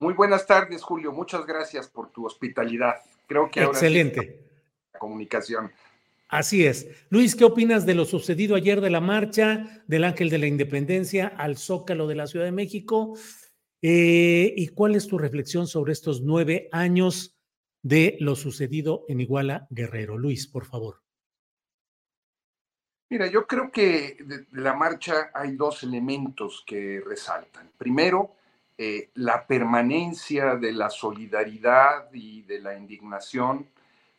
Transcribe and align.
Muy 0.00 0.14
buenas 0.14 0.46
tardes, 0.46 0.82
Julio. 0.82 1.12
Muchas 1.12 1.44
gracias 1.44 1.86
por 1.86 2.10
tu 2.10 2.24
hospitalidad. 2.24 2.96
Creo 3.26 3.50
que 3.50 3.60
ahora 3.60 3.78
Excelente. 3.78 4.46
la 4.94 4.98
comunicación. 4.98 5.70
Así 6.28 6.64
es. 6.64 6.88
Luis, 7.10 7.36
¿qué 7.36 7.44
opinas 7.44 7.84
de 7.84 7.94
lo 7.94 8.06
sucedido 8.06 8.56
ayer 8.56 8.80
de 8.80 8.88
la 8.88 9.02
marcha 9.02 9.82
del 9.86 10.04
Ángel 10.04 10.30
de 10.30 10.38
la 10.38 10.46
Independencia 10.46 11.26
al 11.26 11.58
Zócalo 11.58 12.06
de 12.06 12.14
la 12.14 12.26
Ciudad 12.26 12.46
de 12.46 12.52
México? 12.52 13.14
Eh, 13.82 14.54
¿Y 14.56 14.68
cuál 14.68 14.96
es 14.96 15.06
tu 15.06 15.18
reflexión 15.18 15.66
sobre 15.66 15.92
estos 15.92 16.22
nueve 16.22 16.70
años 16.72 17.38
de 17.82 18.16
lo 18.20 18.36
sucedido 18.36 19.04
en 19.06 19.20
Iguala 19.20 19.66
Guerrero? 19.68 20.16
Luis, 20.16 20.46
por 20.46 20.64
favor. 20.64 21.02
Mira, 23.10 23.26
yo 23.26 23.46
creo 23.46 23.70
que 23.70 24.16
de 24.24 24.46
la 24.52 24.72
marcha 24.72 25.30
hay 25.34 25.56
dos 25.56 25.82
elementos 25.82 26.64
que 26.66 27.02
resaltan. 27.04 27.72
Primero, 27.76 28.36
eh, 28.82 29.10
la 29.16 29.46
permanencia 29.46 30.56
de 30.56 30.72
la 30.72 30.88
solidaridad 30.88 32.10
y 32.14 32.40
de 32.44 32.60
la 32.60 32.74
indignación 32.74 33.66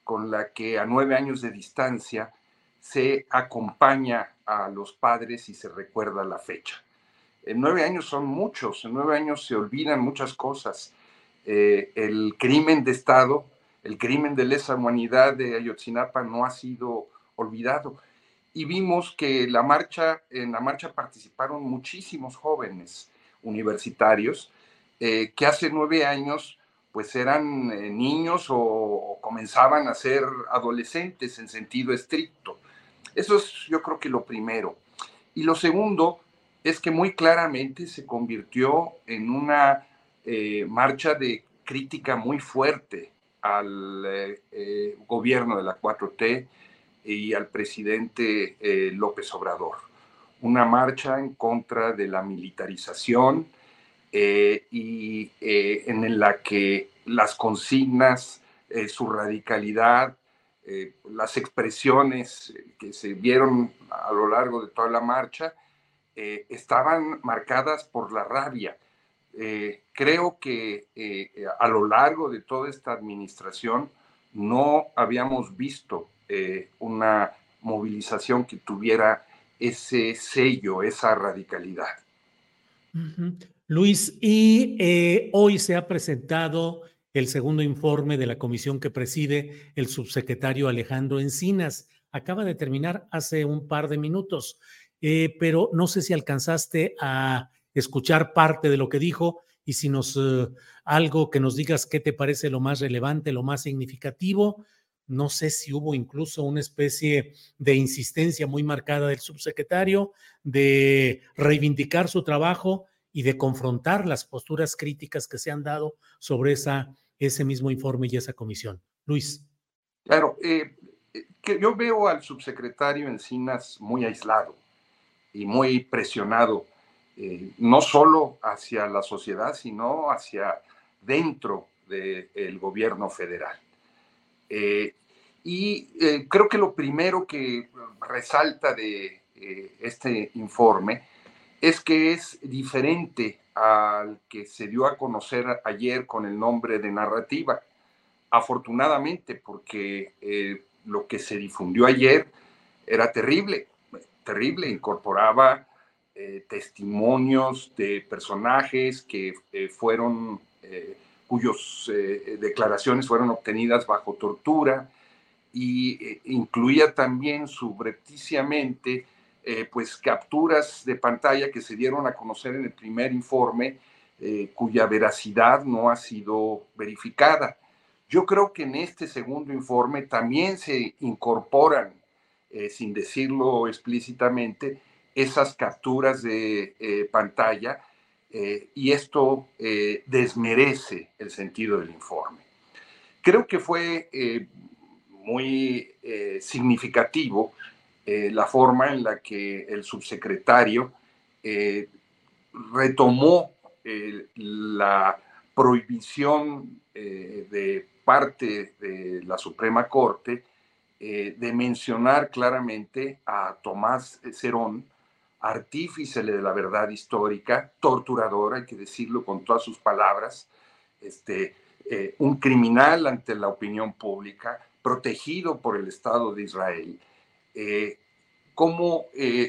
con 0.03 0.29
la 0.29 0.53
que 0.53 0.77
a 0.77 0.85
nueve 0.85 1.15
años 1.15 1.41
de 1.41 1.49
distancia 1.49 2.31
se 2.79 3.25
acompaña 3.31 4.35
a 4.45 4.69
los 4.69 4.93
padres 4.93 5.49
y 5.49 5.55
se 5.55 5.67
recuerda 5.67 6.23
la 6.23 6.37
fecha. 6.37 6.75
En 7.43 7.59
nueve 7.59 7.83
años 7.83 8.05
son 8.05 8.27
muchos, 8.27 8.85
en 8.85 8.93
nueve 8.93 9.17
años 9.17 9.47
se 9.47 9.55
olvidan 9.55 9.99
muchas 9.99 10.35
cosas. 10.35 10.93
Eh, 11.43 11.91
el 11.95 12.35
crimen 12.37 12.83
de 12.83 12.91
Estado, 12.91 13.45
el 13.81 13.97
crimen 13.97 14.35
de 14.35 14.45
lesa 14.45 14.75
humanidad 14.75 15.33
de 15.33 15.55
Ayotzinapa 15.55 16.21
no 16.21 16.45
ha 16.45 16.51
sido 16.51 17.07
olvidado. 17.35 17.97
Y 18.53 18.65
vimos 18.65 19.15
que 19.17 19.47
la 19.47 19.63
marcha, 19.63 20.21
en 20.29 20.51
la 20.51 20.59
marcha 20.59 20.93
participaron 20.93 21.63
muchísimos 21.63 22.35
jóvenes 22.35 23.09
universitarios 23.43 24.51
eh, 25.03 25.33
que 25.35 25.47
hace 25.47 25.71
nueve 25.71 26.05
años 26.05 26.59
pues 26.91 27.15
eran 27.15 27.71
eh, 27.71 27.89
niños 27.89 28.47
o, 28.49 29.17
comenzaban 29.19 29.87
a 29.87 29.95
ser 29.95 30.23
adolescentes 30.51 31.39
en 31.39 31.47
sentido 31.47 31.91
estricto. 31.91 32.59
Eso 33.15 33.37
es 33.37 33.51
yo 33.67 33.81
creo 33.81 33.99
que 33.99 34.09
lo 34.09 34.23
primero. 34.23 34.77
Y 35.33 35.41
lo 35.43 35.55
segundo 35.55 36.19
es 36.63 36.79
que 36.79 36.91
muy 36.91 37.15
claramente 37.15 37.87
se 37.87 38.05
convirtió 38.05 38.91
en 39.07 39.31
una 39.31 39.87
eh, 40.25 40.65
marcha 40.69 41.15
de 41.15 41.45
crítica 41.63 42.15
muy 42.15 42.39
fuerte 42.39 43.11
al 43.41 44.37
gobierno 45.07 45.57
de 45.57 45.63
la 45.63 45.81
4T 45.81 46.47
y 47.05 47.33
al 47.33 47.47
presidente 47.47 48.91
López 48.93 49.33
Obrador. 49.33 49.90
Una 50.41 50.65
marcha 50.65 51.19
en 51.19 51.35
contra 51.35 51.93
de 51.93 52.07
la 52.07 52.21
militarización, 52.21 53.47
eh, 54.13 54.67
y 54.71 55.31
eh, 55.39 55.85
en 55.87 56.19
la 56.19 56.41
que 56.41 56.89
las 57.05 57.35
consignas, 57.35 58.41
eh, 58.69 58.87
su 58.89 59.09
radicalidad, 59.09 60.17
las 61.09 61.35
expresiones 61.37 62.53
que 62.79 62.93
se 62.93 63.15
vieron 63.15 63.73
a 63.89 64.13
lo 64.13 64.29
largo 64.29 64.63
de 64.63 64.71
toda 64.71 64.89
la 64.89 65.01
marcha, 65.01 65.53
estaban 66.15 67.19
marcadas 67.23 67.83
por 67.83 68.13
la 68.13 68.23
rabia. 68.23 68.77
creo 69.91 70.37
que 70.39 70.85
a 71.59 71.67
lo 71.67 71.87
largo 71.87 72.29
de 72.29 72.41
toda 72.41 72.69
esta 72.69 72.93
administración 72.93 73.89
no 74.33 74.87
habíamos 74.95 75.57
visto 75.57 76.11
una 76.79 77.31
movilización 77.61 78.45
que 78.45 78.57
tuviera 78.57 79.25
ese 79.61 80.15
sello, 80.15 80.83
esa 80.83 81.15
radicalidad. 81.15 81.85
Luis, 83.67 84.17
y 84.19 84.75
eh, 84.79 85.29
hoy 85.31 85.59
se 85.59 85.75
ha 85.75 85.87
presentado 85.87 86.81
el 87.13 87.27
segundo 87.27 87.61
informe 87.61 88.17
de 88.17 88.25
la 88.25 88.37
comisión 88.37 88.79
que 88.79 88.89
preside 88.89 89.71
el 89.75 89.87
subsecretario 89.87 90.67
Alejandro 90.67 91.19
Encinas. 91.19 91.87
Acaba 92.11 92.43
de 92.43 92.55
terminar 92.55 93.07
hace 93.11 93.45
un 93.45 93.67
par 93.67 93.87
de 93.87 93.97
minutos, 93.97 94.57
eh, 94.99 95.35
pero 95.39 95.69
no 95.73 95.87
sé 95.87 96.01
si 96.01 96.13
alcanzaste 96.13 96.95
a 96.99 97.49
escuchar 97.73 98.33
parte 98.33 98.69
de 98.69 98.77
lo 98.77 98.89
que 98.89 98.99
dijo 98.99 99.43
y 99.63 99.73
si 99.73 99.87
nos 99.87 100.17
eh, 100.17 100.47
algo 100.83 101.29
que 101.29 101.39
nos 101.39 101.55
digas 101.55 101.85
qué 101.85 101.99
te 101.99 102.13
parece 102.13 102.49
lo 102.49 102.59
más 102.59 102.79
relevante, 102.79 103.31
lo 103.31 103.43
más 103.43 103.61
significativo. 103.61 104.65
No 105.11 105.27
sé 105.27 105.49
si 105.49 105.73
hubo 105.73 105.93
incluso 105.93 106.41
una 106.43 106.61
especie 106.61 107.33
de 107.57 107.75
insistencia 107.75 108.47
muy 108.47 108.63
marcada 108.63 109.09
del 109.09 109.19
subsecretario 109.19 110.13
de 110.41 111.21
reivindicar 111.35 112.07
su 112.07 112.23
trabajo 112.23 112.85
y 113.11 113.23
de 113.23 113.37
confrontar 113.37 114.07
las 114.07 114.23
posturas 114.23 114.77
críticas 114.77 115.27
que 115.27 115.37
se 115.37 115.51
han 115.51 115.63
dado 115.63 115.95
sobre 116.17 116.53
esa, 116.53 116.95
ese 117.19 117.43
mismo 117.43 117.69
informe 117.69 118.07
y 118.09 118.15
esa 118.15 118.31
comisión. 118.31 118.81
Luis. 119.05 119.43
Claro, 120.05 120.37
eh, 120.41 120.75
que 121.41 121.59
yo 121.59 121.75
veo 121.75 122.07
al 122.07 122.23
subsecretario 122.23 123.09
Encinas 123.09 123.81
muy 123.81 124.05
aislado. 124.05 124.55
y 125.33 125.45
muy 125.45 125.79
presionado, 125.79 126.65
eh, 127.15 127.51
no 127.57 127.79
solo 127.79 128.37
hacia 128.41 128.85
la 128.87 129.01
sociedad, 129.01 129.53
sino 129.53 130.11
hacia 130.11 130.61
dentro 131.01 131.67
del 131.87 132.59
gobierno 132.59 133.09
federal. 133.09 133.57
Eh, 134.49 134.93
y 135.43 135.89
eh, 135.99 136.27
creo 136.29 136.47
que 136.47 136.57
lo 136.57 136.73
primero 136.73 137.25
que 137.25 137.69
resalta 138.07 138.73
de 138.73 139.21
este 139.79 140.29
informe 140.35 141.01
es 141.59 141.81
que 141.81 142.13
es 142.13 142.37
diferente 142.43 143.39
al 143.55 144.19
que 144.29 144.45
se 144.45 144.67
dio 144.67 144.85
a 144.85 144.97
conocer 144.97 145.45
ayer 145.65 146.05
con 146.05 146.27
el 146.27 146.37
nombre 146.37 146.77
de 146.77 146.91
narrativa. 146.91 147.59
Afortunadamente, 148.29 149.33
porque 149.35 150.13
lo 150.85 151.07
que 151.07 151.17
se 151.17 151.37
difundió 151.37 151.87
ayer 151.87 152.27
era 152.85 153.11
terrible, 153.11 153.67
terrible, 154.23 154.69
incorporaba 154.69 155.67
eh, 156.13 156.45
testimonios 156.49 157.71
de 157.77 158.01
personajes 158.01 159.01
que 159.01 159.33
eh, 159.51 159.69
fueron, 159.69 160.39
eh, 160.61 160.97
cuyas 161.25 161.89
declaraciones 162.39 163.07
fueron 163.07 163.29
obtenidas 163.29 163.87
bajo 163.87 164.13
tortura 164.15 164.89
y 165.53 166.19
incluía 166.25 166.93
también 166.93 167.47
subrepticiamente 167.47 169.05
pues 169.71 169.97
capturas 169.97 170.85
de 170.85 170.95
pantalla 170.95 171.51
que 171.51 171.61
se 171.61 171.75
dieron 171.75 172.05
a 172.05 172.13
conocer 172.13 172.55
en 172.55 172.65
el 172.65 172.71
primer 172.71 173.11
informe 173.11 173.79
cuya 174.53 174.85
veracidad 174.85 175.63
no 175.63 175.89
ha 175.89 175.95
sido 175.95 176.67
verificada. 176.75 177.57
Yo 178.11 178.25
creo 178.25 178.51
que 178.51 178.63
en 178.63 178.75
este 178.75 179.07
segundo 179.07 179.53
informe 179.53 180.01
también 180.01 180.57
se 180.57 180.95
incorporan, 180.99 181.93
eh, 182.49 182.69
sin 182.69 182.93
decirlo 182.93 183.69
explícitamente, 183.69 184.81
esas 185.15 185.55
capturas 185.55 186.21
de 186.21 186.75
eh, 186.77 187.07
pantalla 187.09 187.81
eh, 188.29 188.67
y 188.75 188.91
esto 188.91 189.47
desmerece 189.57 191.07
el 191.19 191.31
sentido 191.31 191.79
del 191.79 191.91
informe. 191.91 192.39
Creo 193.21 193.47
que 193.47 193.59
fue 193.59 194.09
muy 195.23 195.93
significativo 196.41 197.53
la 198.05 198.45
forma 198.45 198.91
en 198.91 199.03
la 199.03 199.19
que 199.19 199.63
el 199.63 199.83
subsecretario 199.83 200.91
retomó 202.73 203.51
la 204.35 205.17
prohibición 205.53 206.81
de 206.93 207.85
parte 208.03 208.73
de 208.79 209.21
la 209.23 209.37
Suprema 209.37 209.87
Corte 209.87 210.43
eh, 211.03 211.33
de 211.35 211.51
mencionar 211.51 212.29
claramente 212.29 213.21
a 213.25 213.57
Tomás 213.63 214.21
Cerón, 214.33 214.85
artífice 215.39 216.21
de 216.21 216.39
la 216.39 216.53
verdad 216.53 216.89
histórica, 216.89 217.71
torturador, 217.79 218.53
hay 218.53 218.65
que 218.67 218.75
decirlo 218.75 219.25
con 219.25 219.43
todas 219.43 219.63
sus 219.63 219.79
palabras, 219.79 220.47
este, 221.01 221.55
eh, 221.89 222.13
un 222.19 222.39
criminal 222.39 223.07
ante 223.07 223.33
la 223.33 223.47
opinión 223.47 223.93
pública, 223.93 224.63
protegido 224.81 225.59
por 225.59 225.77
el 225.77 225.87
Estado 225.87 226.33
de 226.33 226.43
Israel, 226.43 226.99
eh, 227.53 227.97
como 228.55 229.05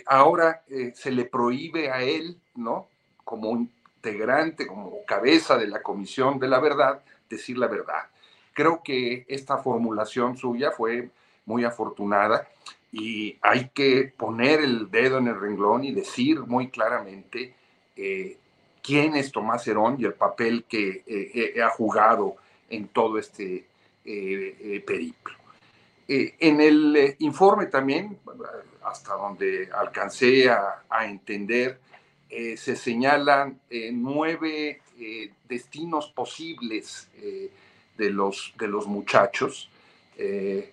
ahora 0.07 0.63
se 0.95 1.11
le 1.11 1.25
prohíbe 1.25 1.91
a 1.91 2.03
él, 2.03 2.39
¿no? 2.55 2.89
Como 3.25 3.51
integrante, 3.51 4.67
como 4.67 5.05
cabeza 5.05 5.59
de 5.59 5.67
la 5.67 5.83
Comisión 5.83 6.39
de 6.39 6.49
la 6.49 6.61
Verdad, 6.61 7.03
decir 7.29 7.59
la 7.59 7.67
verdad. 7.67 8.09
Creo 8.53 8.83
que 8.83 9.25
esta 9.29 9.59
formulación 9.59 10.37
suya 10.37 10.71
fue 10.71 11.11
muy 11.47 11.65
afortunada 11.65 12.49
y 12.93 13.39
hay 13.41 13.71
que 13.71 14.13
poner 14.17 14.61
el 14.61 14.91
dedo 14.91 15.19
en 15.19 15.29
el 15.29 15.41
renglón 15.41 15.85
y 15.85 15.93
decir 15.93 16.41
muy 16.41 16.69
claramente 16.69 17.55
eh, 17.97 18.37
quién 18.83 19.17
es 19.17 19.33
Tomás 19.33 19.67
Herón 19.67 19.97
y 19.99 20.05
el 20.05 20.15
papel 20.15 20.65
que 20.65 21.03
eh, 21.07 21.55
eh, 21.57 21.63
ha 21.63 21.71
jugado 21.71 22.37
en 22.69 22.89
todo 22.89 23.19
este 23.19 23.65
periplo. 24.05 25.35
en 26.09 26.61
el 26.61 27.17
informe 27.21 27.67
también, 27.67 28.19
hasta 28.85 29.15
donde 29.15 29.69
alcancé 29.73 30.51
a, 30.51 31.07
entender, 31.07 31.79
se 32.29 32.77
señalan 32.77 33.61
nueve 33.93 34.81
destinos 35.49 36.09
posibles 36.09 37.09
de 37.97 38.11
los, 38.11 38.53
de 38.59 38.69
los 38.69 38.87
muchachos. 38.87 39.69
Eh, 40.17 40.73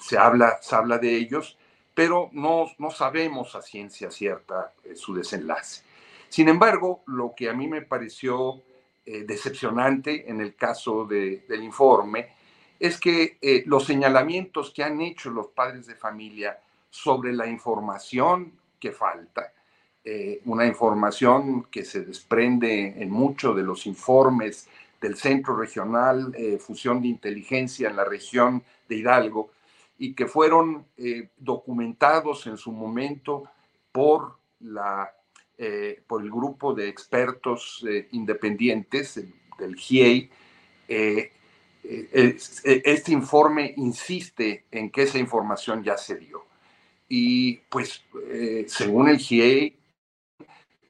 se, 0.00 0.18
habla, 0.18 0.58
se 0.60 0.74
habla 0.74 0.98
de 0.98 1.16
ellos, 1.16 1.56
pero 1.94 2.28
no, 2.32 2.66
no 2.78 2.90
sabemos 2.90 3.54
a 3.54 3.62
ciencia 3.62 4.10
cierta 4.10 4.72
eh, 4.84 4.94
su 4.94 5.14
desenlace. 5.14 5.82
Sin 6.28 6.48
embargo, 6.48 7.02
lo 7.06 7.34
que 7.36 7.48
a 7.48 7.54
mí 7.54 7.68
me 7.68 7.82
pareció 7.82 8.62
eh, 9.04 9.24
decepcionante 9.26 10.28
en 10.28 10.40
el 10.40 10.54
caso 10.54 11.06
del 11.06 11.62
informe 11.62 12.35
es 12.78 12.98
que 13.00 13.38
los 13.66 13.84
señalamientos 13.84 14.70
que 14.70 14.82
han 14.82 15.00
hecho 15.00 15.30
los 15.30 15.48
padres 15.48 15.86
de 15.86 15.94
familia 15.94 16.58
sobre 16.90 17.32
la 17.32 17.46
información 17.46 18.52
que 18.78 18.92
falta, 18.92 19.52
una 20.44 20.66
información 20.66 21.64
que 21.64 21.84
se 21.84 22.02
desprende 22.02 22.94
en 23.02 23.10
muchos 23.10 23.56
de 23.56 23.62
los 23.62 23.86
informes 23.86 24.68
del 25.00 25.16
Centro 25.16 25.56
Regional 25.56 26.32
eh, 26.36 26.58
Fusión 26.58 27.00
de 27.00 27.08
Inteligencia 27.08 27.88
en 27.88 27.96
la 27.96 28.04
región 28.04 28.62
de 28.88 28.96
Hidalgo 28.96 29.50
y 29.98 30.14
que 30.14 30.26
fueron 30.26 30.86
eh, 30.96 31.30
documentados 31.36 32.46
en 32.46 32.56
su 32.56 32.72
momento 32.72 33.44
por, 33.92 34.38
la, 34.60 35.10
eh, 35.56 36.02
por 36.06 36.22
el 36.22 36.30
grupo 36.30 36.74
de 36.74 36.88
expertos 36.88 37.84
independientes 38.10 39.22
del 39.58 39.76
GIEI. 39.76 40.30
Este 42.12 43.12
informe 43.12 43.74
insiste 43.76 44.64
en 44.70 44.90
que 44.90 45.02
esa 45.02 45.18
información 45.18 45.82
ya 45.84 45.96
se 45.96 46.16
dio. 46.16 46.44
Y 47.08 47.58
pues, 47.68 48.02
según 48.66 49.08
el 49.08 49.18
GIEI, 49.18 49.76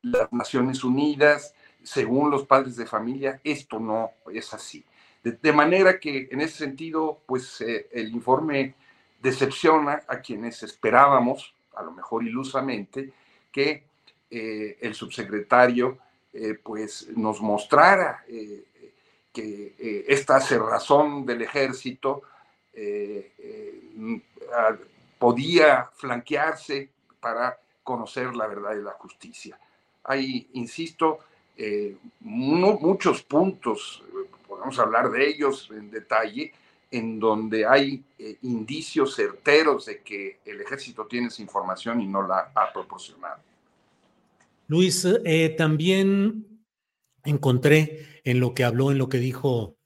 las 0.02 0.32
Naciones 0.32 0.84
Unidas 0.84 1.54
según 1.87 2.31
los 2.31 2.44
padres 2.44 2.75
de 2.76 2.84
familia, 2.84 3.40
esto 3.44 3.78
no 3.78 4.10
es 4.32 4.52
así. 4.52 4.84
De, 5.22 5.52
manera 5.52 5.98
que 5.98 6.28
en 6.31 6.40
ese 6.40 6.58
sentido, 6.58 7.20
pues 7.26 7.60
eh, 7.60 7.88
el 7.93 8.12
informe 8.12 8.75
decepciona 9.20 10.02
a 10.08 10.20
quienes 10.20 10.62
esperábamos, 10.64 11.54
a 11.75 11.82
lo 11.82 11.93
mejor 11.93 12.25
ilusamente, 12.25 13.12
que 13.52 13.84
eh, 14.31 14.78
el 14.81 14.94
subsecretario 14.94 15.98
eh, 16.32 16.58
pues 16.62 17.08
nos 17.17 17.41
mostrara 17.41 18.24
que 19.36 20.05
esta 20.08 20.40
cerrazón 20.40 21.26
del 21.26 21.43
ejército 21.43 22.22
podía 25.19 25.90
flanquearse 25.94 26.88
para 27.20 27.58
conocer 27.82 28.34
la 28.34 28.46
verdad 28.46 28.76
y 28.76 28.82
la 28.82 28.93
justicia. 28.93 29.58
Hay, 30.05 30.48
insisto, 30.55 31.20
eh, 31.56 31.96
muchos 32.20 33.22
puntos, 33.22 34.02
podemos 34.46 34.78
hablar 34.78 35.10
de 35.10 35.28
ellos 35.28 35.69
en 35.70 35.90
detalle, 35.90 36.52
en 36.90 37.19
donde 37.19 37.66
hay 37.66 38.02
eh, 38.19 38.36
indicios 38.43 39.16
certeros 39.16 39.86
de 39.86 40.00
que 40.02 40.38
el 40.44 40.60
ejército 40.60 41.06
tiene 41.06 41.28
esa 41.28 41.43
información 41.43 42.00
y 42.00 42.06
no 42.06 42.26
la 42.26 42.52
ha 42.55 42.72
proporcionado. 42.72 43.40
Luis, 44.69 45.06
eh, 45.24 45.55
también 45.56 46.56
encontré 47.27 48.21
en 48.25 48.41
lo 48.41 48.55
que 48.55 48.65
habló, 48.65 48.91
en 48.91 48.99
lo 48.99 49.09
que 49.09 49.19
dijo 49.19 49.77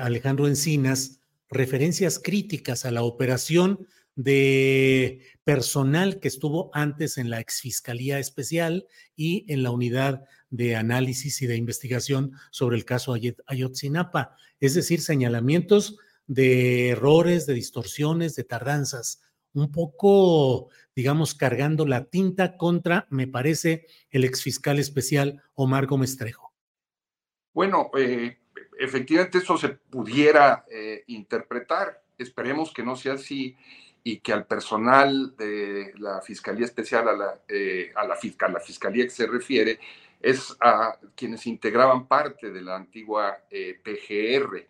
Alejandro 0.00 0.48
Encinas, 0.48 1.20
referencias 1.48 2.18
críticas 2.18 2.84
a 2.84 2.90
la 2.90 3.04
operación 3.04 3.86
de 4.14 5.22
personal 5.44 6.20
que 6.20 6.28
estuvo 6.28 6.70
antes 6.74 7.16
en 7.16 7.30
la 7.30 7.40
exfiscalía 7.40 8.18
especial 8.18 8.86
y 9.16 9.50
en 9.52 9.62
la 9.62 9.70
unidad 9.70 10.24
de 10.50 10.76
análisis 10.76 11.40
y 11.42 11.46
de 11.46 11.56
investigación 11.56 12.32
sobre 12.50 12.76
el 12.76 12.84
caso 12.84 13.14
Ayotzinapa, 13.46 14.36
es 14.60 14.74
decir, 14.74 15.00
señalamientos 15.00 15.96
de 16.26 16.90
errores, 16.90 17.46
de 17.46 17.54
distorsiones, 17.54 18.36
de 18.36 18.44
tardanzas, 18.44 19.22
un 19.54 19.70
poco, 19.70 20.68
digamos, 20.94 21.34
cargando 21.34 21.86
la 21.86 22.04
tinta 22.04 22.56
contra, 22.56 23.06
me 23.10 23.26
parece, 23.26 23.86
el 24.10 24.24
exfiscal 24.24 24.78
especial 24.78 25.42
Omar 25.54 25.86
Gómez 25.86 26.16
Trejo. 26.16 26.51
Bueno, 27.54 27.90
eh, 27.96 28.38
efectivamente 28.78 29.38
eso 29.38 29.58
se 29.58 29.68
pudiera 29.68 30.64
eh, 30.70 31.04
interpretar. 31.08 32.02
Esperemos 32.16 32.72
que 32.72 32.82
no 32.82 32.96
sea 32.96 33.14
así 33.14 33.56
y 34.04 34.18
que 34.18 34.32
al 34.32 34.46
personal 34.46 35.36
de 35.36 35.92
la 35.98 36.22
Fiscalía 36.22 36.64
Especial, 36.64 37.08
a 37.08 37.12
la, 37.12 37.40
eh, 37.46 37.92
a 37.94 38.06
la, 38.06 38.18
la 38.48 38.60
Fiscalía 38.60 39.04
que 39.04 39.10
se 39.10 39.26
refiere, 39.26 39.78
es 40.20 40.56
a 40.60 40.96
quienes 41.14 41.46
integraban 41.46 42.06
parte 42.06 42.50
de 42.50 42.62
la 42.62 42.76
antigua 42.76 43.38
PGR, 43.50 44.66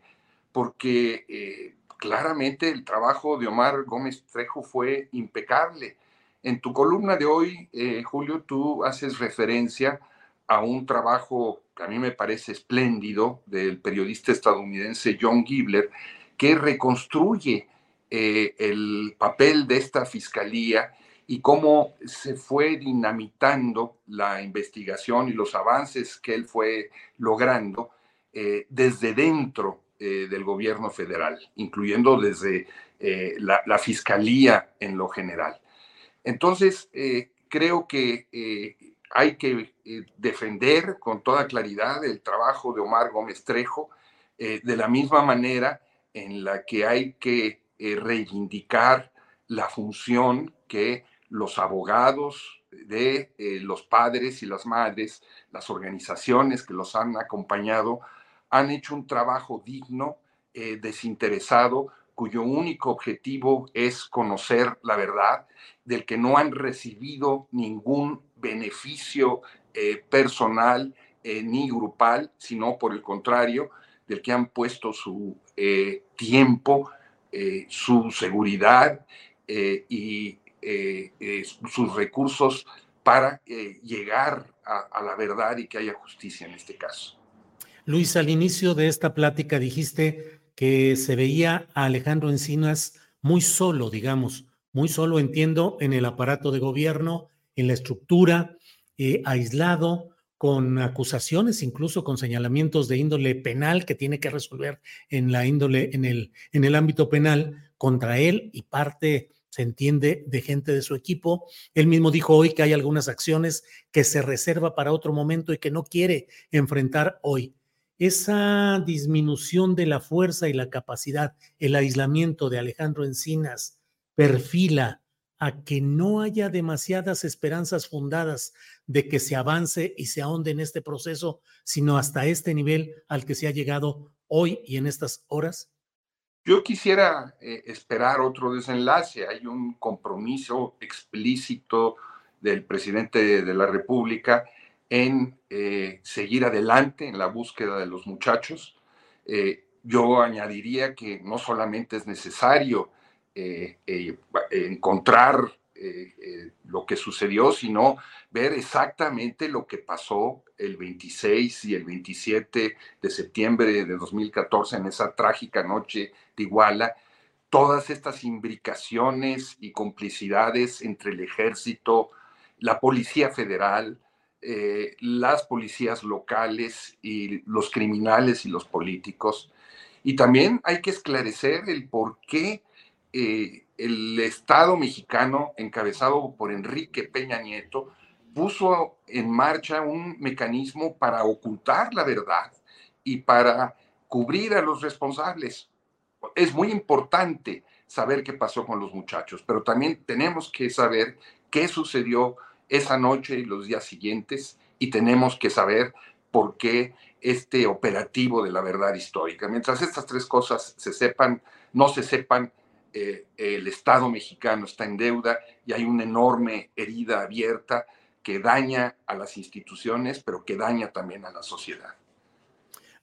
porque 0.51 1.75
claramente 1.99 2.71
el 2.71 2.87
trabajo 2.87 3.37
de 3.37 3.49
Omar 3.49 3.83
Gómez 3.85 4.25
Trejo 4.33 4.62
fue 4.62 5.11
impecable. 5.12 5.99
En 6.43 6.59
tu 6.59 6.73
columna 6.73 7.17
de 7.17 7.27
hoy, 7.27 7.69
Julio, 8.03 8.45
tú 8.47 8.83
haces 8.83 9.19
referencia 9.19 10.01
a 10.47 10.61
un 10.61 10.87
trabajo 10.87 11.62
que 11.75 11.83
a 11.83 11.88
mí 11.88 11.99
me 11.99 12.12
parece 12.12 12.52
espléndido 12.52 13.43
del 13.47 13.81
periodista 13.81 14.33
estadounidense 14.33 15.19
John 15.21 15.45
Gibler, 15.45 15.91
que 16.37 16.55
reconstruye 16.55 17.69
eh, 18.11 18.55
el 18.59 19.14
papel 19.17 19.67
de 19.67 19.79
esta 19.79 20.05
fiscalía 20.05 20.93
y 21.26 21.41
cómo 21.41 21.95
se 22.05 22.35
fue 22.35 22.76
dinamitando 22.76 23.99
la 24.09 24.43
investigación 24.43 25.29
y 25.29 25.33
los 25.33 25.55
avances 25.55 26.19
que 26.19 26.35
él 26.35 26.45
fue 26.45 26.91
logrando 27.19 27.91
eh, 28.33 28.67
desde 28.69 29.14
dentro 29.14 29.85
eh, 29.99 30.26
del 30.29 30.45
gobierno 30.45 30.91
federal, 30.91 31.38
incluyendo 31.57 32.21
desde 32.21 32.67
la, 33.38 33.61
la, 33.67 33.79
fiscalía 33.79 34.75
en 34.79 34.97
lo 34.97 35.09
general. 35.09 35.61
Entonces, 36.23 36.88
creo 37.49 37.88
que 37.88 38.92
hay 39.14 39.37
que 39.37 39.75
defender 40.16 40.99
con 40.99 41.23
toda 41.23 41.47
claridad 41.47 42.04
el 42.04 42.23
trabajo 42.23 42.73
de 42.73 42.81
Omar 42.81 43.11
Gómez 43.11 43.45
Trejo, 43.45 43.90
de 44.38 44.76
la 44.76 44.88
misma 44.88 45.23
manera 45.23 45.81
en 46.14 46.45
la 46.45 46.64
que 46.64 46.87
hay 46.87 47.14
que 47.14 47.62
eh, 47.78 47.97
reivindicar 47.97 49.12
la 49.49 49.69
función 49.69 50.54
que 50.69 51.04
los 51.28 51.59
abogados 51.59 52.62
de 52.71 53.35
eh, 53.38 53.59
los 53.61 53.83
padres 53.83 54.42
y 54.42 54.47
las 54.47 54.66
madres, 54.66 55.23
las 55.50 55.69
organizaciones 55.69 56.62
que 56.62 56.75
los 56.75 56.95
han 56.95 57.16
acompañado, 57.16 58.00
han 58.50 58.71
hecho 58.71 58.95
un 58.95 59.07
trabajo 59.07 59.62
digno, 59.64 60.19
eh, 60.54 60.76
desinteresado, 60.76 61.88
cuyo 62.14 62.42
único 62.42 62.90
objetivo 62.90 63.69
es 63.75 64.04
conocer 64.04 64.78
la 64.83 64.97
verdad, 64.97 65.47
del 65.85 66.04
que 66.04 66.19
no 66.19 66.37
han 66.37 66.52
recibido 66.52 67.49
ningún 67.50 68.23
beneficio 68.43 69.41
personal 70.11 70.95
ni 71.25 71.71
grupal, 71.71 72.31
sino 72.37 72.77
por 72.77 72.93
el 72.93 73.01
contrario, 73.01 73.71
del 74.07 74.21
que 74.21 74.33
han 74.33 74.49
puesto 74.49 74.93
su 74.93 75.35
tiempo, 76.17 76.91
eh, 77.35 77.65
su 77.71 78.11
seguridad 78.11 79.07
eh, 79.49 79.87
y 79.89 80.39
eh, 80.61 81.43
sus 81.67 81.97
recursos 81.97 82.67
para 83.03 83.41
llegar 83.47 84.47
a, 84.67 85.03
la 85.03 85.17
verdad 85.17 85.57
y 85.57 85.67
que 85.67 85.79
haya 85.79 85.95
justicia 85.95 86.47
en 86.47 86.53
este 86.53 86.77
caso. 86.77 87.19
Luis, 87.87 88.17
al 88.17 88.29
inicio 88.29 88.75
de 88.75 88.89
esta 88.89 89.15
plática 89.15 89.59
dijiste 89.59 90.43
que 90.55 90.95
se 90.95 91.17
veía 91.17 91.67
a 91.73 91.87
Alejandro 91.87 92.29
Encinas 92.29 93.01
muy 93.23 93.41
solo, 93.41 93.89
digamos, 93.89 94.45
muy 94.73 94.89
solo, 94.89 95.19
entiendo, 95.19 95.79
en 95.81 95.95
el 95.95 96.05
aparato 96.05 96.51
de 96.51 96.59
gobierno, 96.59 97.29
en 97.57 97.67
la 97.67 97.75
estructura, 97.75 98.57
aislado, 99.25 100.13
con 100.43 100.79
acusaciones, 100.81 101.63
incluso 101.63 102.03
con 102.03 102.19
señalamientos 102.19 102.89
de 102.89 102.97
índole 102.97 103.37
penal 103.37 103.85
que 103.85 103.95
tiene 103.95 104.19
que 104.19 104.29
resolver 104.29 104.81
en 105.09 105.31
la 105.31 105.47
índole, 105.47 105.91
en 105.93 106.05
el, 106.05 106.33
en 106.51 106.65
el 106.65 106.75
ámbito 106.75 107.09
penal 107.09 107.71
contra 107.79 108.19
él 108.19 108.51
y 108.53 108.63
parte, 108.63 109.31
se 109.51 109.63
entiende, 109.63 110.25
de 110.27 110.41
gente 110.41 110.73
de 110.73 110.83
su 110.83 110.97
equipo. 110.97 111.47
Él 111.75 111.87
mismo 111.87 112.11
dijo 112.11 112.35
hoy 112.35 112.55
que 112.55 112.65
hay 112.65 112.73
algunas 112.73 113.07
acciones 113.07 113.63
que 113.93 114.03
se 114.03 114.21
reserva 114.21 114.75
para 114.75 114.93
otro 114.93 115.13
momento 115.13 115.53
y 115.53 115.59
que 115.59 115.71
no 115.71 115.85
quiere 115.85 116.27
enfrentar 116.51 117.21
hoy. 117.23 117.55
Esa 117.99 118.83
disminución 118.85 119.77
de 119.77 119.87
la 119.87 120.01
fuerza 120.01 120.49
y 120.49 120.55
la 120.55 120.71
capacidad, 120.71 121.37
el 121.61 121.77
aislamiento 121.77 122.51
de 122.51 122.59
Alejandro 122.59 123.05
Encinas, 123.05 123.79
perfila 124.17 125.02
a 125.43 125.65
que 125.65 125.81
no 125.81 126.21
haya 126.21 126.51
demasiadas 126.51 127.25
esperanzas 127.25 127.89
fundadas 127.89 128.55
de 128.87 129.09
que 129.09 129.19
se 129.19 129.35
avance 129.35 129.93
y 129.99 130.07
se 130.07 130.23
ahonde 130.23 130.53
en 130.53 130.61
este 130.61 130.83
proceso, 130.83 131.41
sino 131.65 131.99
hasta 131.99 132.27
este 132.27 132.55
nivel 132.55 132.95
al 133.09 133.25
que 133.25 133.35
se 133.35 133.49
ha 133.49 133.51
llegado 133.51 134.13
hoy 134.29 134.61
y 134.65 134.77
en 134.77 134.87
estas 134.87 135.25
horas? 135.27 135.69
Yo 136.45 136.63
quisiera 136.63 137.35
eh, 137.41 137.65
esperar 137.67 138.21
otro 138.21 138.55
desenlace. 138.55 139.27
Hay 139.27 139.45
un 139.45 139.75
compromiso 139.81 140.77
explícito 140.81 141.97
del 142.41 142.65
presidente 142.65 143.43
de 143.43 143.55
la 143.55 143.67
República 143.67 144.45
en 144.89 145.41
eh, 145.51 145.99
seguir 146.05 146.45
adelante 146.45 147.09
en 147.09 147.19
la 147.19 147.27
búsqueda 147.27 147.81
de 147.81 147.87
los 147.87 148.07
muchachos. 148.07 148.77
Eh, 149.27 149.65
yo 149.83 150.23
añadiría 150.23 150.95
que 150.95 151.19
no 151.19 151.37
solamente 151.37 151.97
es 151.97 152.07
necesario 152.07 152.91
eh, 153.35 153.79
eh, 153.87 154.19
encontrar 154.51 155.51
eh, 155.75 156.53
lo 156.67 156.85
que 156.85 156.97
sucedió, 156.97 157.51
sino 157.51 157.97
ver 158.31 158.53
exactamente 158.53 159.49
lo 159.49 159.67
que 159.67 159.79
pasó 159.79 160.45
el 160.59 160.77
26 160.77 161.65
y 161.65 161.75
el 161.75 161.85
27 161.85 162.77
de 163.01 163.11
septiembre 163.11 163.73
de 163.87 163.97
2014 163.97 164.77
en 164.77 164.87
esa 164.87 165.15
trágica 165.15 165.62
noche 165.62 166.12
de 166.37 166.43
Iguala, 166.43 166.95
todas 167.49 167.89
estas 167.89 168.23
imbricaciones 168.23 169.57
y 169.61 169.73
complicidades 169.73 170.83
entre 170.83 171.12
el 171.12 171.21
ejército, 171.21 172.11
la 172.59 172.81
Policía 172.81 173.31
Federal, 173.31 173.99
las 175.01 175.45
policías 175.45 176.03
locales 176.03 176.99
y 177.01 177.43
los 177.51 177.71
criminales 177.71 178.45
y 178.45 178.51
los 178.51 178.67
políticos. 178.67 179.51
Y 180.05 180.17
también 180.17 180.61
hay 180.65 180.83
que 180.83 180.91
esclarecer 180.91 181.69
el 181.69 181.89
por 181.89 182.19
qué 182.27 182.62
eh, 183.12 183.66
el 183.76 184.19
Estado 184.21 184.76
mexicano, 184.76 185.52
encabezado 185.57 186.35
por 186.37 186.52
Enrique 186.52 187.04
Peña 187.04 187.40
Nieto, 187.40 187.92
puso 188.35 188.99
en 189.07 189.31
marcha 189.31 189.83
un 189.83 190.16
mecanismo 190.21 190.97
para 190.97 191.25
ocultar 191.25 191.92
la 191.95 192.04
verdad 192.04 192.52
y 193.04 193.19
para 193.19 193.76
cubrir 194.09 194.54
a 194.54 194.62
los 194.62 194.81
responsables. 194.81 195.69
Es 196.35 196.54
muy 196.54 196.71
importante 196.71 197.64
saber 197.87 198.23
qué 198.23 198.33
pasó 198.33 198.64
con 198.64 198.81
los 198.81 198.95
muchachos, 198.95 199.42
pero 199.47 199.62
también 199.62 200.02
tenemos 200.07 200.50
que 200.50 200.71
saber 200.71 201.19
qué 201.50 201.69
sucedió 201.69 202.37
esa 202.69 202.97
noche 202.97 203.35
y 203.38 203.45
los 203.45 203.66
días 203.66 203.85
siguientes 203.85 204.59
y 204.78 204.90
tenemos 204.90 205.37
que 205.37 205.50
saber 205.50 205.92
por 206.31 206.57
qué 206.57 206.95
este 207.21 207.66
operativo 207.66 208.42
de 208.42 208.50
la 208.50 208.62
verdad 208.62 208.95
histórica. 208.95 209.47
Mientras 209.49 209.83
estas 209.83 210.07
tres 210.07 210.26
cosas 210.26 210.75
se 210.76 210.92
sepan, 210.92 211.42
no 211.73 211.88
se 211.88 212.02
sepan, 212.02 212.50
eh, 212.93 213.27
el 213.37 213.67
Estado 213.67 214.11
mexicano 214.11 214.67
está 214.67 214.85
en 214.85 214.97
deuda 214.97 215.39
y 215.67 215.73
hay 215.73 215.85
una 215.85 216.03
enorme 216.03 216.71
herida 216.77 217.23
abierta 217.23 217.87
que 218.23 218.39
daña 218.39 218.97
a 219.07 219.15
las 219.15 219.37
instituciones, 219.37 220.23
pero 220.23 220.45
que 220.45 220.57
daña 220.57 220.93
también 220.93 221.25
a 221.25 221.33
la 221.33 221.43
sociedad. 221.43 221.95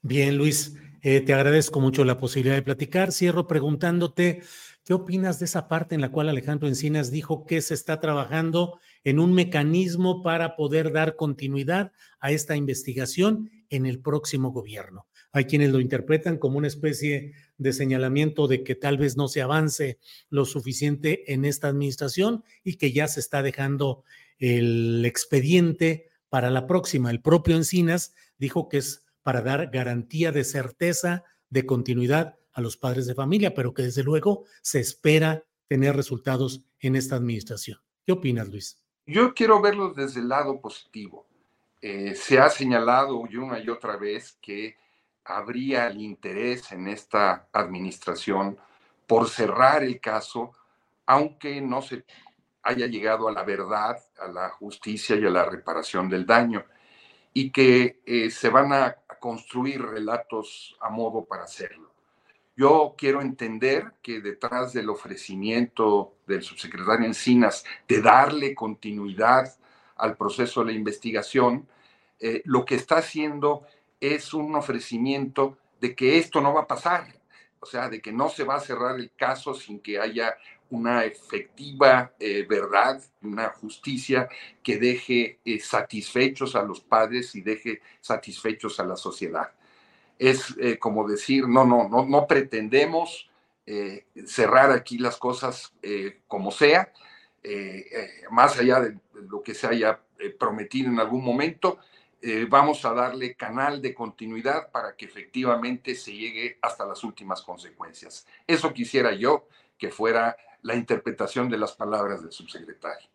Bien, 0.02 0.38
Luis, 0.38 0.78
eh, 1.02 1.22
te 1.22 1.34
agradezco 1.34 1.82
mucho 1.82 2.06
la 2.06 2.18
posibilidad 2.18 2.56
de 2.56 2.62
platicar. 2.62 3.12
Cierro 3.12 3.48
preguntándote, 3.48 4.44
¿qué 4.86 4.94
opinas 4.94 5.40
de 5.40 5.46
esa 5.46 5.68
parte 5.68 5.96
en 5.96 6.02
la 6.02 6.12
cual 6.12 6.30
Alejandro 6.30 6.68
Encinas 6.68 7.12
dijo 7.12 7.46
que 7.46 7.62
se 7.62 7.74
está 7.74 8.00
trabajando 8.00 8.80
en 9.04 9.20
un 9.20 9.34
mecanismo 9.34 10.24
para 10.24 10.56
poder 10.56 10.94
dar 10.94 11.16
continuidad 11.16 11.92
a 12.20 12.32
esta 12.32 12.56
investigación 12.56 13.52
en 13.70 13.86
el 13.86 14.00
próximo 14.00 14.52
gobierno? 14.52 15.06
Hay 15.32 15.46
quienes 15.46 15.72
lo 15.72 15.80
interpretan 15.80 16.38
como 16.38 16.58
una 16.58 16.68
especie 16.68 17.34
de 17.58 17.74
señalamiento 17.74 18.48
de 18.48 18.64
que 18.64 18.76
tal 18.76 18.98
vez 18.98 19.16
no 19.16 19.28
se 19.28 19.42
avance 19.42 20.00
lo 20.30 20.46
suficiente 20.46 21.32
en 21.34 21.46
esta 21.46 21.68
administración 21.68 22.44
y 22.64 22.78
que 22.78 22.92
ya 22.92 23.08
se 23.08 23.20
está 23.20 23.44
dejando 23.44 24.04
el 24.40 25.06
expediente 25.06 26.10
para 26.30 26.50
la 26.50 26.66
próxima. 26.66 27.12
El 27.12 27.22
propio 27.22 27.56
Encinas 27.56 28.14
dijo 28.38 28.70
que 28.70 28.78
es 28.78 29.06
para 29.22 29.42
dar 29.42 29.70
garantía 29.70 30.32
de 30.32 30.44
certeza 30.44 31.24
de 31.50 31.66
continuidad 31.66 32.38
a 32.54 32.62
los 32.62 32.78
padres 32.78 33.06
de 33.06 33.16
familia, 33.16 33.54
pero 33.54 33.74
que 33.74 33.84
desde 33.84 34.04
luego 34.04 34.46
se 34.62 34.80
espera 34.80 35.44
tener 35.68 35.96
resultados 35.96 36.64
en 36.80 36.96
esta 36.96 37.16
administración. 37.16 37.80
¿Qué 38.06 38.12
opinas, 38.12 38.50
Luis? 38.50 38.82
Yo 39.06 39.34
quiero 39.34 39.62
verlo 39.62 39.94
desde 39.94 40.20
el 40.20 40.30
lado 40.30 40.60
positivo. 40.60 41.28
Eh, 41.82 42.16
se 42.16 42.40
ha 42.40 42.50
señalado 42.50 43.18
una 43.18 43.60
y 43.60 43.70
otra 43.70 43.98
vez 43.98 44.38
que 44.42 44.76
habría 45.30 45.88
el 45.88 46.02
interés 46.02 46.72
en 46.72 46.88
esta 46.88 47.48
administración 47.54 48.58
por 49.08 49.30
cerrar 49.30 49.84
el 49.84 50.00
caso, 50.00 50.54
aunque 51.06 51.62
no 51.62 51.82
se 51.82 52.04
haya 52.64 52.88
llegado 52.88 53.28
a 53.28 53.32
la 53.32 53.44
verdad, 53.44 53.98
a 54.20 54.28
la 54.28 54.50
justicia 54.50 55.16
y 55.16 55.26
a 55.26 55.30
la 55.30 55.46
reparación 55.46 56.10
del 56.10 56.26
daño, 56.26 56.66
y 57.34 57.52
que 57.52 58.02
eh, 58.06 58.30
se 58.32 58.50
van 58.50 58.74
a 58.74 58.96
construir 59.20 59.82
relatos 59.82 60.76
a 60.82 60.90
modo 60.90 61.26
para 61.26 61.44
hacerlo. 61.44 61.92
Yo 62.56 62.96
quiero 62.98 63.22
entender 63.22 63.94
que 64.02 64.20
detrás 64.20 64.74
del 64.74 64.90
ofrecimiento 64.90 66.16
del 66.28 66.42
subsecretario 66.42 67.06
Encinas 67.06 67.64
de 67.88 68.02
darle 68.02 68.54
continuidad 68.54 69.58
al 69.96 70.18
proceso 70.18 70.62
de 70.62 70.74
la 70.74 70.78
investigación, 70.78 71.68
eh, 72.20 72.42
lo 72.46 72.66
que 72.66 72.76
está 72.76 72.98
haciendo 72.98 73.66
es 74.00 74.34
un 74.34 74.56
ofrecimiento 74.56 75.58
de 75.80 75.96
que 75.96 76.18
esto 76.18 76.42
no 76.42 76.54
va 76.54 76.62
a 76.62 76.68
pasar, 76.68 77.08
o 77.60 77.66
sea, 77.66 77.90
de 77.90 78.02
que 78.02 78.12
no 78.12 78.30
se 78.30 78.44
va 78.44 78.56
a 78.56 78.62
cerrar 78.62 79.00
el 79.00 79.12
caso 79.16 79.54
sin 79.54 79.80
que 79.80 80.00
haya 80.00 80.36
una 80.70 81.04
efectiva 81.04 82.14
eh, 82.20 82.46
verdad, 82.48 83.02
una 83.22 83.50
justicia 83.50 84.30
que 84.62 84.78
deje 84.78 85.40
eh, 85.44 85.60
satisfechos 85.60 86.56
a 86.56 86.64
los 86.64 86.80
padres 86.80 87.34
y 87.36 87.42
deje 87.42 87.82
satisfechos 88.00 88.80
a 88.80 88.86
la 88.86 88.96
sociedad. 88.96 89.52
Es 90.18 90.56
eh, 90.60 90.78
como 90.78 91.08
decir, 91.08 91.48
no, 91.48 91.66
no, 91.66 91.90
no, 91.90 92.06
no 92.06 92.28
pretendemos 92.28 93.26
cerrar 94.26 94.72
aquí 94.72 94.98
las 94.98 95.18
cosas 95.18 95.72
como 96.26 96.50
sea, 96.50 96.92
más 98.32 98.58
allá 98.58 98.80
de 98.80 98.98
lo 99.30 99.44
que 99.44 99.54
se 99.54 99.68
haya 99.68 100.00
prometido 100.40 100.90
en 100.90 101.00
algún 101.00 101.24
momento, 101.24 101.78
vamos 102.50 102.84
a 102.86 102.94
darle 102.94 103.36
canal 103.36 103.82
de 103.82 103.94
continuidad 103.94 104.72
para 104.72 104.96
que 104.96 105.06
efectivamente 105.06 105.96
se 105.96 106.12
llegue 106.12 106.58
hasta 106.62 106.86
las 106.86 107.04
últimas 107.04 107.42
consecuencias. 107.42 108.26
Eso 108.46 108.74
quisiera 108.74 109.14
yo 109.14 109.48
que 109.78 109.90
fuera 109.90 110.36
la 110.62 110.76
interpretación 110.76 111.50
de 111.50 111.58
las 111.58 111.74
palabras 111.74 112.22
del 112.22 112.32
subsecretario. 112.32 113.08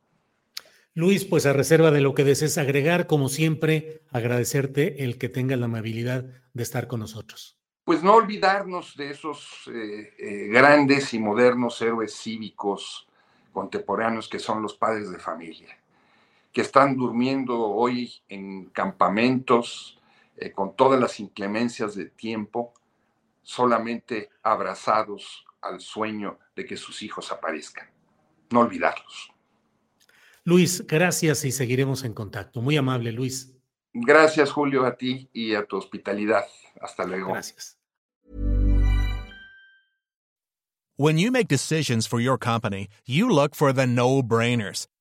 Luis, 0.96 1.24
pues 1.24 1.44
a 1.44 1.52
reserva 1.52 1.90
de 1.90 2.00
lo 2.00 2.14
que 2.14 2.22
desees 2.22 2.56
agregar, 2.56 3.08
como 3.08 3.28
siempre, 3.28 4.02
agradecerte 4.12 5.02
el 5.02 5.18
que 5.18 5.28
tenga 5.28 5.56
la 5.56 5.66
amabilidad 5.66 6.24
de 6.52 6.62
estar 6.62 6.86
con 6.86 7.00
nosotros. 7.00 7.58
Pues 7.84 8.02
no 8.02 8.14
olvidarnos 8.14 8.96
de 8.96 9.10
esos 9.10 9.68
eh, 9.74 10.14
eh, 10.18 10.48
grandes 10.52 11.12
y 11.12 11.18
modernos 11.18 11.82
héroes 11.82 12.14
cívicos 12.14 13.08
contemporáneos 13.52 14.28
que 14.28 14.38
son 14.38 14.62
los 14.62 14.74
padres 14.74 15.10
de 15.10 15.18
familia, 15.18 15.76
que 16.54 16.60
están 16.60 16.96
durmiendo 16.96 17.60
hoy 17.60 18.22
en 18.28 18.66
campamentos 18.66 19.98
eh, 20.36 20.52
con 20.52 20.76
todas 20.76 21.00
las 21.00 21.18
inclemencias 21.18 21.96
de 21.96 22.06
tiempo, 22.06 22.72
solamente 23.42 24.30
abrazados 24.42 25.44
al 25.60 25.80
sueño 25.80 26.38
de 26.54 26.64
que 26.64 26.76
sus 26.76 27.02
hijos 27.02 27.32
aparezcan. 27.32 27.90
No 28.50 28.60
olvidarlos. 28.60 29.32
Luis, 30.44 30.86
gracias 30.86 31.44
y 31.44 31.50
seguiremos 31.50 32.04
en 32.04 32.14
contacto. 32.14 32.60
Muy 32.60 32.76
amable, 32.76 33.10
Luis. 33.10 33.52
Gracias, 33.92 34.52
Julio, 34.52 34.84
a 34.84 34.96
ti 34.96 35.28
y 35.32 35.54
a 35.54 35.66
tu 35.66 35.76
hospitalidad. 35.76 36.44
Hasta 36.80 37.04
luego. 37.04 37.32
Gracias. 37.32 37.76
When 40.96 41.18
you 41.18 41.32
make 41.32 41.48
decisions 41.48 42.06
for 42.06 42.20
your 42.20 42.38
company, 42.38 42.88
you 43.04 43.28
look 43.28 43.56
for 43.56 43.72
the 43.72 43.84
no-brainers. 43.84 44.86